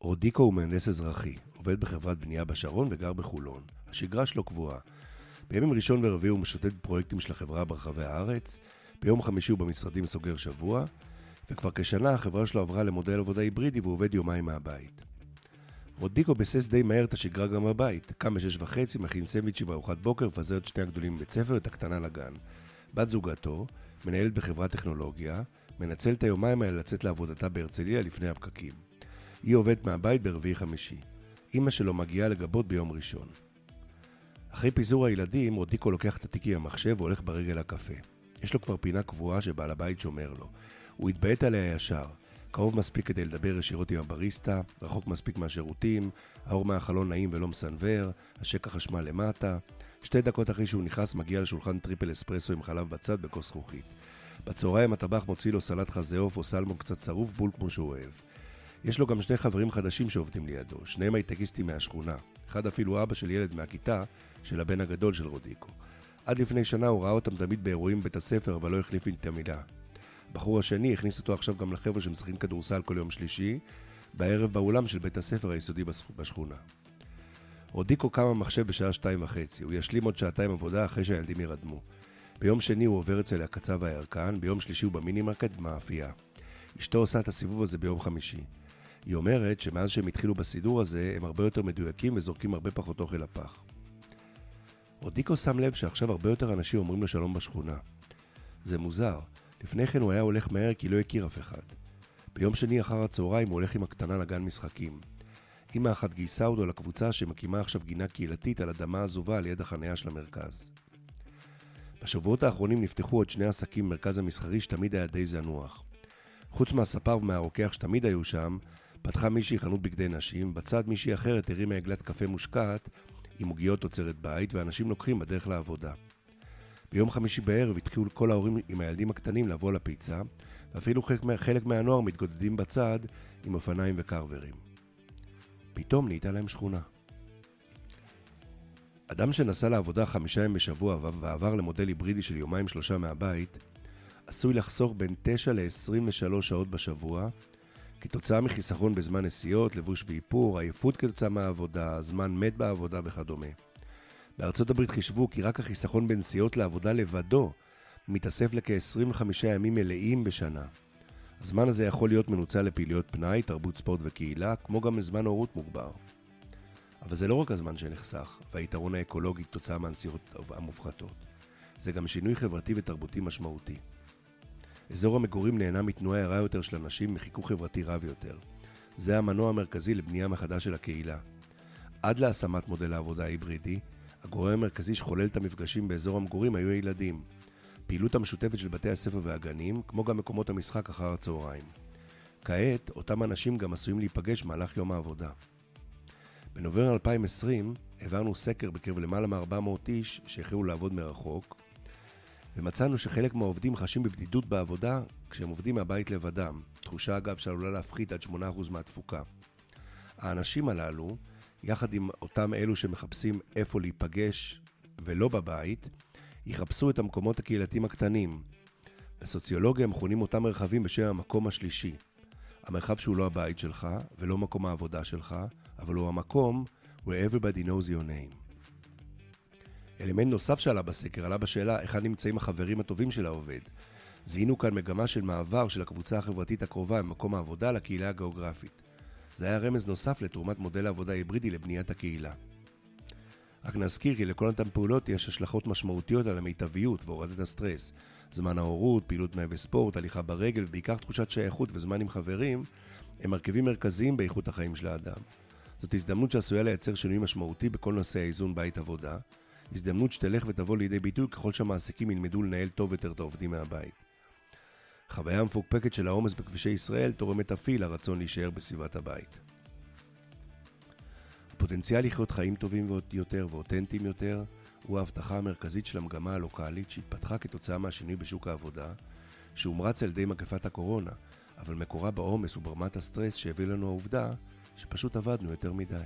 רודיקו 0.00 0.42
הוא 0.42 0.54
מהנדס 0.54 0.88
אזרחי, 0.88 1.34
עובד 1.56 1.80
בחברת 1.80 2.18
בנייה 2.18 2.44
בשרון 2.44 2.88
וגר 2.90 3.12
בחולון. 3.12 3.62
השגרה 3.88 4.26
שלו 4.26 4.44
קבועה. 4.44 4.78
בימים 5.50 5.72
ראשון 5.72 6.04
ורביעי 6.04 6.30
הוא 6.30 6.38
משוטט 6.38 6.72
פרויקטים 6.82 7.20
של 7.20 7.32
החברה 7.32 7.64
ברחבי 7.64 8.04
הארץ, 8.04 8.58
ביום 9.02 9.22
חמישי 9.22 9.52
הוא 9.52 9.58
במשרדים 9.58 10.06
סוגר 10.06 10.36
שבוע, 10.36 10.84
וכבר 11.50 11.70
כשנה 11.74 12.10
החברה 12.10 12.46
שלו 12.46 12.60
עברה 12.60 12.82
למודל 12.82 13.18
עבודה 13.18 13.40
היברידי 13.40 13.80
והוא 13.80 13.92
עובד 13.92 14.14
יומיים 14.14 14.44
מהבית. 14.44 15.02
רודיקו 16.00 16.34
ביסס 16.34 16.66
די 16.66 16.82
מהר 16.82 17.04
את 17.04 17.12
השגרה 17.12 17.46
גם 17.46 17.64
בבית. 17.64 18.12
קם 18.18 18.34
בשש 18.34 18.56
וחצי, 18.56 18.98
מכין 18.98 19.26
סנדוויצ'י 19.26 19.64
בארוחת 19.64 19.98
בוקר, 19.98 20.26
מפזר 20.26 20.56
את 20.56 20.66
שני 20.66 20.82
הגדולים 20.82 21.14
מבית 21.14 21.30
ספר 21.30 21.54
ואת 21.54 21.66
הקטנה 21.66 21.98
לגן. 21.98 22.32
בת 22.94 23.08
זוגתו, 23.08 23.66
מנהלת 24.04 24.34
בחברת 24.34 24.70
טכנולוגיה, 24.70 25.42
מנצל 25.80 26.12
את 26.12 26.22
היומיים 26.22 26.62
האלה 26.62 26.78
לצאת 26.78 27.04
לעבודתה 27.04 27.48
בהרצליה 27.48 28.02
לפני 28.02 28.28
הפקקים. 28.28 28.87
היא 29.42 29.56
עובדת 29.56 29.84
מהבית 29.84 30.22
ברביעי 30.22 30.54
חמישי. 30.54 30.96
אימא 31.54 31.70
שלו 31.70 31.94
מגיעה 31.94 32.28
לגבות 32.28 32.68
ביום 32.68 32.92
ראשון. 32.92 33.28
אחרי 34.50 34.70
פיזור 34.70 35.06
הילדים, 35.06 35.54
רודיקו 35.54 35.90
לוקח 35.90 36.16
את 36.16 36.24
התיק 36.24 36.46
עם 36.46 36.54
המחשב 36.54 36.94
והולך 36.98 37.20
ברגל 37.24 37.52
לקפה. 37.52 37.94
יש 38.42 38.54
לו 38.54 38.60
כבר 38.60 38.76
פינה 38.76 39.02
קבועה 39.02 39.40
שבעל 39.40 39.70
הבית 39.70 40.00
שומר 40.00 40.32
לו. 40.38 40.48
הוא 40.96 41.10
התביית 41.10 41.42
עליה 41.42 41.74
ישר. 41.74 42.06
קרוב 42.50 42.76
מספיק 42.76 43.06
כדי 43.06 43.24
לדבר 43.24 43.58
ישירות 43.58 43.90
עם 43.90 43.98
הבריסטה, 43.98 44.60
רחוק 44.82 45.06
מספיק 45.06 45.38
מהשירותים, 45.38 46.10
האור 46.46 46.64
מהחלון 46.64 47.08
נעים 47.08 47.30
ולא 47.32 47.48
מסנוור, 47.48 48.10
השקע 48.40 48.70
חשמל 48.70 49.00
למטה. 49.00 49.58
שתי 50.02 50.22
דקות 50.22 50.50
אחרי 50.50 50.66
שהוא 50.66 50.82
נכנס 50.82 51.14
מגיע 51.14 51.40
לשולחן 51.40 51.78
triple 51.78 52.12
אספרסו 52.12 52.52
עם 52.52 52.62
חלב 52.62 52.90
בצד 52.90 53.22
בכוס 53.22 53.46
זכוכית. 53.46 53.84
בצהריים 54.46 54.92
הטבח 54.92 55.24
מוציא 55.28 55.52
לו 55.52 55.60
סלט 55.60 55.90
חזה 55.90 56.18
עוף 56.18 56.36
או 56.36 56.44
סלמון 56.44 56.76
קצת 56.76 56.98
צרוף 56.98 57.30
בול 57.32 57.50
כמו 57.58 57.70
שהוא 57.70 57.88
אוהב. 57.88 58.10
יש 58.84 58.98
לו 58.98 59.06
גם 59.06 59.22
שני 59.22 59.36
חברים 59.36 59.70
חדשים 59.70 60.10
שעובדים 60.10 60.46
לידו, 60.46 60.76
שניהם 60.84 61.14
הייטקיסטים 61.14 61.66
מהשכונה. 61.66 62.16
אחד 62.48 62.66
אפילו 62.66 63.02
אבא 63.02 63.14
של 63.14 63.30
ילד 63.30 63.54
מהכיתה 63.54 64.04
של 64.42 64.60
הבן 64.60 64.80
הגדול 64.80 65.14
של 65.14 65.26
רודיקו. 65.26 65.68
עד 66.26 66.38
לפני 66.38 66.64
שנה 66.64 66.86
הוא 66.86 67.02
ראה 67.02 67.10
אותם 67.10 67.36
תמיד 67.36 67.64
באירועים 67.64 68.00
בבית 68.00 68.16
הספר, 68.16 68.54
אבל 68.54 68.70
לא 68.70 68.80
החליף 68.80 69.08
את 69.08 69.26
המילה. 69.26 69.60
הבחור 70.30 70.58
השני 70.58 70.94
הכניס 70.94 71.18
אותו 71.18 71.34
עכשיו 71.34 71.56
גם 71.56 71.72
לחבר'ה 71.72 72.00
שמשחקים 72.00 72.36
כדורסל 72.36 72.82
כל 72.82 72.94
יום 72.96 73.10
שלישי, 73.10 73.58
בערב 74.14 74.52
באולם 74.52 74.86
של 74.86 74.98
בית 74.98 75.16
הספר 75.16 75.50
היסודי 75.50 75.84
בשכונה. 76.16 76.54
רודיקו 77.72 78.10
קם 78.10 78.26
המחשב 78.26 78.66
בשעה 78.66 78.92
שתיים 78.92 79.22
וחצי, 79.22 79.64
הוא 79.64 79.72
ישלים 79.72 80.04
עוד 80.04 80.16
שעתיים 80.16 80.50
עבודה 80.50 80.84
אחרי 80.84 81.04
שהילדים 81.04 81.40
ירדמו. 81.40 81.80
ביום 82.40 82.60
שני 82.60 82.84
הוא 82.84 82.96
עובר 82.96 83.20
אצל 83.20 83.42
הקצב 83.42 83.84
הירקן, 83.84 84.40
ביום 84.40 84.60
שלישי 84.60 84.84
הוא 84.84 84.92
במינימרקט 84.92 85.56
במאפייה. 85.56 86.10
אשתו 86.78 86.98
עושה 86.98 87.20
את 87.20 87.28
הסיבוב 87.28 87.62
הזה 87.62 87.78
ביום 87.78 88.00
חמישי. 88.00 88.40
היא 89.08 89.16
אומרת 89.16 89.60
שמאז 89.60 89.90
שהם 89.90 90.06
התחילו 90.06 90.34
בסידור 90.34 90.80
הזה, 90.80 91.12
הם 91.16 91.24
הרבה 91.24 91.44
יותר 91.44 91.62
מדויקים 91.62 92.16
וזורקים 92.16 92.54
הרבה 92.54 92.70
פחות 92.70 93.00
אוכל 93.00 93.16
לפח. 93.16 93.56
רודיקו 95.02 95.36
שם 95.36 95.58
לב 95.58 95.72
שעכשיו 95.72 96.10
הרבה 96.10 96.30
יותר 96.30 96.52
אנשים 96.52 96.80
אומרים 96.80 97.00
לו 97.00 97.08
שלום 97.08 97.34
בשכונה. 97.34 97.76
זה 98.64 98.78
מוזר, 98.78 99.20
לפני 99.62 99.86
כן 99.86 100.00
הוא 100.00 100.12
היה 100.12 100.20
הולך 100.20 100.52
מהר 100.52 100.74
כי 100.74 100.88
לא 100.88 100.98
הכיר 100.98 101.26
אף 101.26 101.38
אחד. 101.38 101.62
ביום 102.34 102.54
שני 102.54 102.80
אחר 102.80 103.02
הצהריים 103.02 103.48
הוא 103.48 103.54
הולך 103.54 103.74
עם 103.74 103.82
הקטנה 103.82 104.18
לגן 104.18 104.42
משחקים. 104.42 105.00
אמא 105.76 105.92
אחת 105.92 106.14
גייסה 106.14 106.46
אותו 106.46 106.66
לקבוצה 106.66 107.12
שמקימה 107.12 107.60
עכשיו 107.60 107.80
גינה 107.84 108.08
קהילתית 108.08 108.60
על 108.60 108.68
אדמה 108.68 109.02
עזובה 109.02 109.40
ליד 109.40 109.60
החניה 109.60 109.96
של 109.96 110.08
המרכז. 110.08 110.68
בשבועות 112.02 112.42
האחרונים 112.42 112.82
נפתחו 112.82 113.16
עוד 113.16 113.30
שני 113.30 113.44
עסקים 113.46 113.84
במרכז 113.84 114.18
המסחרי 114.18 114.60
שתמיד 114.60 114.94
היה 114.94 115.06
די 115.06 115.26
זנוח. 115.26 115.82
חוץ 116.50 116.72
מהספר 116.72 117.18
ומהרוקח 117.18 117.72
שתמיד 117.72 118.06
היו 118.06 118.24
שם, 118.24 118.58
פתחה 119.02 119.28
מישהי 119.28 119.58
חנות 119.58 119.82
בגדי 119.82 120.08
נשים, 120.08 120.54
בצד 120.54 120.88
מישהי 120.88 121.14
אחרת 121.14 121.50
הרימה 121.50 121.74
עגלת 121.74 122.02
קפה 122.02 122.26
מושקעת 122.26 122.88
עם 123.38 123.48
עוגיות 123.48 123.80
תוצרת 123.80 124.16
בית, 124.16 124.54
ואנשים 124.54 124.88
לוקחים 124.88 125.18
בדרך 125.18 125.46
לעבודה. 125.46 125.92
ביום 126.92 127.10
חמישי 127.10 127.40
בערב 127.40 127.76
התחילו 127.76 128.06
כל 128.14 128.30
ההורים 128.30 128.56
עם 128.68 128.80
הילדים 128.80 129.10
הקטנים 129.10 129.48
לבוא 129.48 129.72
לפיצה, 129.72 130.20
ואפילו 130.74 131.02
חלק, 131.36 131.66
מהנוער 131.66 132.00
מתגודדים 132.00 132.56
בצד 132.56 132.98
עם 133.44 133.54
אופניים 133.54 133.94
וקרברים. 133.98 134.54
פתאום 135.74 136.08
נהייתה 136.08 136.32
להם 136.32 136.48
שכונה. 136.48 136.80
אדם 139.08 139.32
שנסע 139.32 139.68
לעבודה 139.68 140.06
חמישה 140.06 140.40
ימים 140.40 140.54
בשבוע 140.54 140.98
ועבר 141.20 141.54
למודל 141.54 141.88
היברידי 141.88 142.22
של 142.22 142.36
יומיים 142.36 142.68
שלושה 142.68 142.98
מהבית, 142.98 143.58
עשוי 144.26 144.54
לחסוך 144.54 144.94
בין 144.96 145.14
9 145.22 145.52
ל-23 145.52 146.42
שעות 146.42 146.68
בשבוע, 146.68 147.28
כתוצאה 148.00 148.40
מחיסכון 148.40 148.94
בזמן 148.94 149.24
נסיעות, 149.24 149.76
לבוש 149.76 150.04
ואיפור, 150.06 150.58
עייפות 150.58 150.96
כתוצאה 150.96 151.28
מהעבודה, 151.28 152.02
זמן 152.02 152.34
מת 152.34 152.56
בעבודה 152.56 153.00
וכדומה. 153.04 153.46
בארצות 154.38 154.70
הברית 154.70 154.90
חישבו 154.90 155.30
כי 155.30 155.42
רק 155.42 155.60
החיסכון 155.60 156.08
בנסיעות 156.08 156.56
לעבודה 156.56 156.92
לבדו 156.92 157.52
מתאסף 158.08 158.54
לכ-25 158.54 159.22
ימים 159.44 159.74
מלאים 159.74 160.24
בשנה. 160.24 160.64
הזמן 161.40 161.68
הזה 161.68 161.84
יכול 161.84 162.08
להיות 162.08 162.28
מנוצל 162.28 162.62
לפעילויות 162.62 163.06
פנאי, 163.10 163.42
תרבות 163.42 163.78
ספורט 163.78 164.00
וקהילה, 164.02 164.56
כמו 164.56 164.80
גם 164.80 164.98
לזמן 164.98 165.26
הורות 165.26 165.56
מוגבר. 165.56 165.90
אבל 167.02 167.16
זה 167.16 167.28
לא 167.28 167.34
רק 167.34 167.50
הזמן 167.50 167.76
שנחסך, 167.76 168.38
והיתרון 168.54 168.94
האקולוגי 168.94 169.44
כתוצאה 169.44 169.78
מהנסיעות 169.78 170.34
המופחתות. 170.50 171.24
זה 171.80 171.92
גם 171.92 172.06
שינוי 172.06 172.34
חברתי 172.34 172.74
ותרבותי 172.76 173.20
משמעותי. 173.20 173.78
אזור 174.90 175.16
המגורים 175.16 175.58
נהנה 175.58 175.82
מתנועה 175.82 176.20
ערה 176.20 176.36
יותר 176.36 176.62
של 176.62 176.76
אנשים 176.76 177.14
מחיכוך 177.14 177.48
חברתי 177.48 177.82
רב 177.82 178.04
יותר. 178.04 178.38
זה 178.96 179.18
המנוע 179.18 179.48
המרכזי 179.48 179.94
לבנייה 179.94 180.28
מחדש 180.28 180.64
של 180.64 180.74
הקהילה. 180.74 181.18
עד 182.02 182.18
להשמת 182.18 182.68
מודל 182.68 182.92
העבודה 182.92 183.24
ההיברידי, 183.24 183.78
הגורם 184.24 184.52
המרכזי 184.52 184.94
שחולל 184.94 185.26
את 185.26 185.36
המפגשים 185.36 185.88
באזור 185.88 186.16
המגורים 186.16 186.54
היו 186.54 186.68
הילדים. 186.68 187.20
פעילות 187.86 188.14
המשותפת 188.14 188.58
של 188.58 188.68
בתי 188.68 188.90
הספר 188.90 189.20
והגנים, 189.22 189.82
כמו 189.88 190.04
גם 190.04 190.16
מקומות 190.16 190.50
המשחק 190.50 190.88
אחר 190.88 191.12
הצהריים. 191.12 191.64
כעת, 192.44 192.90
אותם 192.90 193.22
אנשים 193.22 193.58
גם 193.58 193.72
עשויים 193.72 193.98
להיפגש 193.98 194.42
במהלך 194.42 194.76
יום 194.76 194.92
העבודה. 194.92 195.30
בנובמבר 196.54 196.92
2020 196.92 197.74
העברנו 198.00 198.34
סקר 198.34 198.70
בקרב 198.70 198.98
למעלה 198.98 199.26
מ-400 199.26 199.88
איש 199.88 200.20
שהחלו 200.26 200.64
לעבוד 200.64 200.92
מרחוק, 200.92 201.56
ומצאנו 202.58 202.98
שחלק 202.98 203.34
מהעובדים 203.34 203.76
חשים 203.76 204.02
בבדידות 204.02 204.46
בעבודה 204.46 205.02
כשהם 205.30 205.48
עובדים 205.48 205.74
מהבית 205.74 206.10
לבדם, 206.10 206.60
תחושה 206.80 207.16
אגב 207.16 207.36
שעלולה 207.36 207.70
להפחית 207.70 208.12
עד 208.12 208.22
8% 208.22 208.28
מהתפוקה. 208.70 209.22
האנשים 210.18 210.68
הללו, 210.68 211.16
יחד 211.62 211.92
עם 211.92 212.08
אותם 212.22 212.54
אלו 212.54 212.76
שמחפשים 212.76 213.40
איפה 213.56 213.80
להיפגש 213.80 214.60
ולא 215.04 215.28
בבית, 215.28 215.88
יחפשו 216.46 216.90
את 216.90 216.98
המקומות 216.98 217.38
הקהילתיים 217.38 217.84
הקטנים. 217.84 218.42
בסוציולוגיה 219.20 219.86
מכונים 219.86 220.22
אותם 220.22 220.42
מרחבים 220.42 220.82
בשם 220.82 221.06
המקום 221.06 221.46
השלישי. 221.46 221.94
המרחב 222.64 222.96
שהוא 222.96 223.16
לא 223.16 223.26
הבית 223.26 223.58
שלך 223.58 223.88
ולא 224.18 224.38
מקום 224.38 224.66
העבודה 224.66 225.04
שלך, 225.04 225.36
אבל 225.78 225.94
הוא 225.94 226.08
המקום 226.08 226.64
where 227.06 227.30
everybody 227.30 227.62
knows 227.64 227.88
your 227.88 228.04
name. 228.04 228.37
אלמנט 230.00 230.30
נוסף 230.30 230.58
שעלה 230.58 230.82
בסקר 230.82 231.26
עלה 231.26 231.38
בשאלה 231.38 231.78
היכן 231.78 232.02
נמצאים 232.02 232.36
החברים 232.36 232.80
הטובים 232.80 233.10
של 233.10 233.26
העובד. 233.26 233.60
זיהינו 234.26 234.58
כאן 234.58 234.74
מגמה 234.74 235.06
של 235.06 235.22
מעבר 235.22 235.68
של 235.68 235.82
הקבוצה 235.82 236.18
החברתית 236.18 236.62
הקרובה 236.62 237.02
ממקום 237.02 237.34
העבודה 237.34 237.72
לקהילה 237.72 238.08
הגיאוגרפית. 238.08 238.82
זה 239.36 239.46
היה 239.46 239.58
רמז 239.58 239.86
נוסף 239.86 240.22
לתרומת 240.22 240.58
מודל 240.58 240.86
העבודה 240.86 241.12
ההיברידי 241.12 241.50
לבניית 241.50 241.90
הקהילה. 241.90 242.32
רק 243.64 243.76
נזכיר 243.76 244.14
כי 244.14 244.24
לכל 244.24 244.46
אותן 244.46 244.70
פעולות 244.72 245.08
יש 245.08 245.28
השלכות 245.28 245.66
משמעותיות 245.66 246.26
על 246.26 246.38
המיטביות 246.38 247.04
והורדת 247.04 247.38
הסטרס. 247.38 247.92
זמן 248.32 248.58
ההורות, 248.58 249.04
פעילות 249.06 249.32
פנאי 249.32 249.46
וספורט, 249.48 249.96
הליכה 249.96 250.22
ברגל 250.22 250.64
ובעיקר 250.64 250.96
תחושת 250.96 251.30
שייכות 251.30 251.68
וזמן 251.72 252.00
עם 252.00 252.08
חברים 252.08 252.64
הם 253.20 253.30
מרכיבים 253.30 253.64
מרכזיים 253.64 254.16
באיכות 254.16 254.48
החיים 254.48 254.76
של 254.76 254.86
האדם. 254.86 255.22
זאת 255.78 255.94
הזדמנות 255.94 256.30
שעשויה 256.30 256.62
לייצר 256.62 256.94
שינוי 256.94 257.18
משמעותי 257.18 257.68
בכל 257.68 257.94
נושא 257.94 258.18
האיזון 258.18 258.54
בית 258.54 258.78
עבודה, 258.78 259.18
הזדמנות 259.74 260.12
שתלך 260.12 260.44
ותבוא 260.46 260.76
לידי 260.76 260.98
ביטוי 260.98 261.28
ככל 261.28 261.52
שהמעסיקים 261.52 262.10
ילמדו 262.10 262.42
לנהל 262.42 262.68
טוב 262.68 262.92
יותר 262.92 263.12
את 263.12 263.20
העובדים 263.20 263.50
מהבית. 263.50 263.94
חוויה 265.10 265.40
המפוקפקת 265.40 265.92
של 265.92 266.08
העומס 266.08 266.34
בכבישי 266.34 266.70
ישראל 266.70 267.12
תורמת 267.12 267.52
אף 267.52 267.68
היא 267.68 267.80
לרצון 267.80 268.18
להישאר 268.18 268.50
בסביבת 268.50 268.96
הבית. 268.96 269.38
הפוטנציאל 271.52 272.06
לחיות 272.06 272.30
חיים 272.30 272.56
טובים 272.56 272.90
יותר 273.12 273.46
ואותנטיים 273.50 274.06
יותר 274.06 274.44
הוא 274.82 274.98
ההבטחה 274.98 275.38
המרכזית 275.38 275.86
של 275.86 275.98
המגמה 275.98 276.34
הלוקאלית 276.34 276.90
שהתפתחה 276.90 277.38
כתוצאה 277.38 277.78
מהשינוי 277.78 278.16
בשוק 278.16 278.48
העבודה, 278.48 278.92
שהומרץ 279.54 280.02
על 280.02 280.08
ידי 280.08 280.24
מגפת 280.24 280.66
הקורונה, 280.66 281.10
אבל 281.58 281.74
מקורה 281.74 282.10
בעומס 282.10 282.56
וברמת 282.56 282.96
הסטרס 282.96 283.34
שהביא 283.34 283.66
לנו 283.66 283.86
העובדה 283.86 284.32
שפשוט 284.76 285.16
עבדנו 285.16 285.50
יותר 285.50 285.72
מדי. 285.72 285.96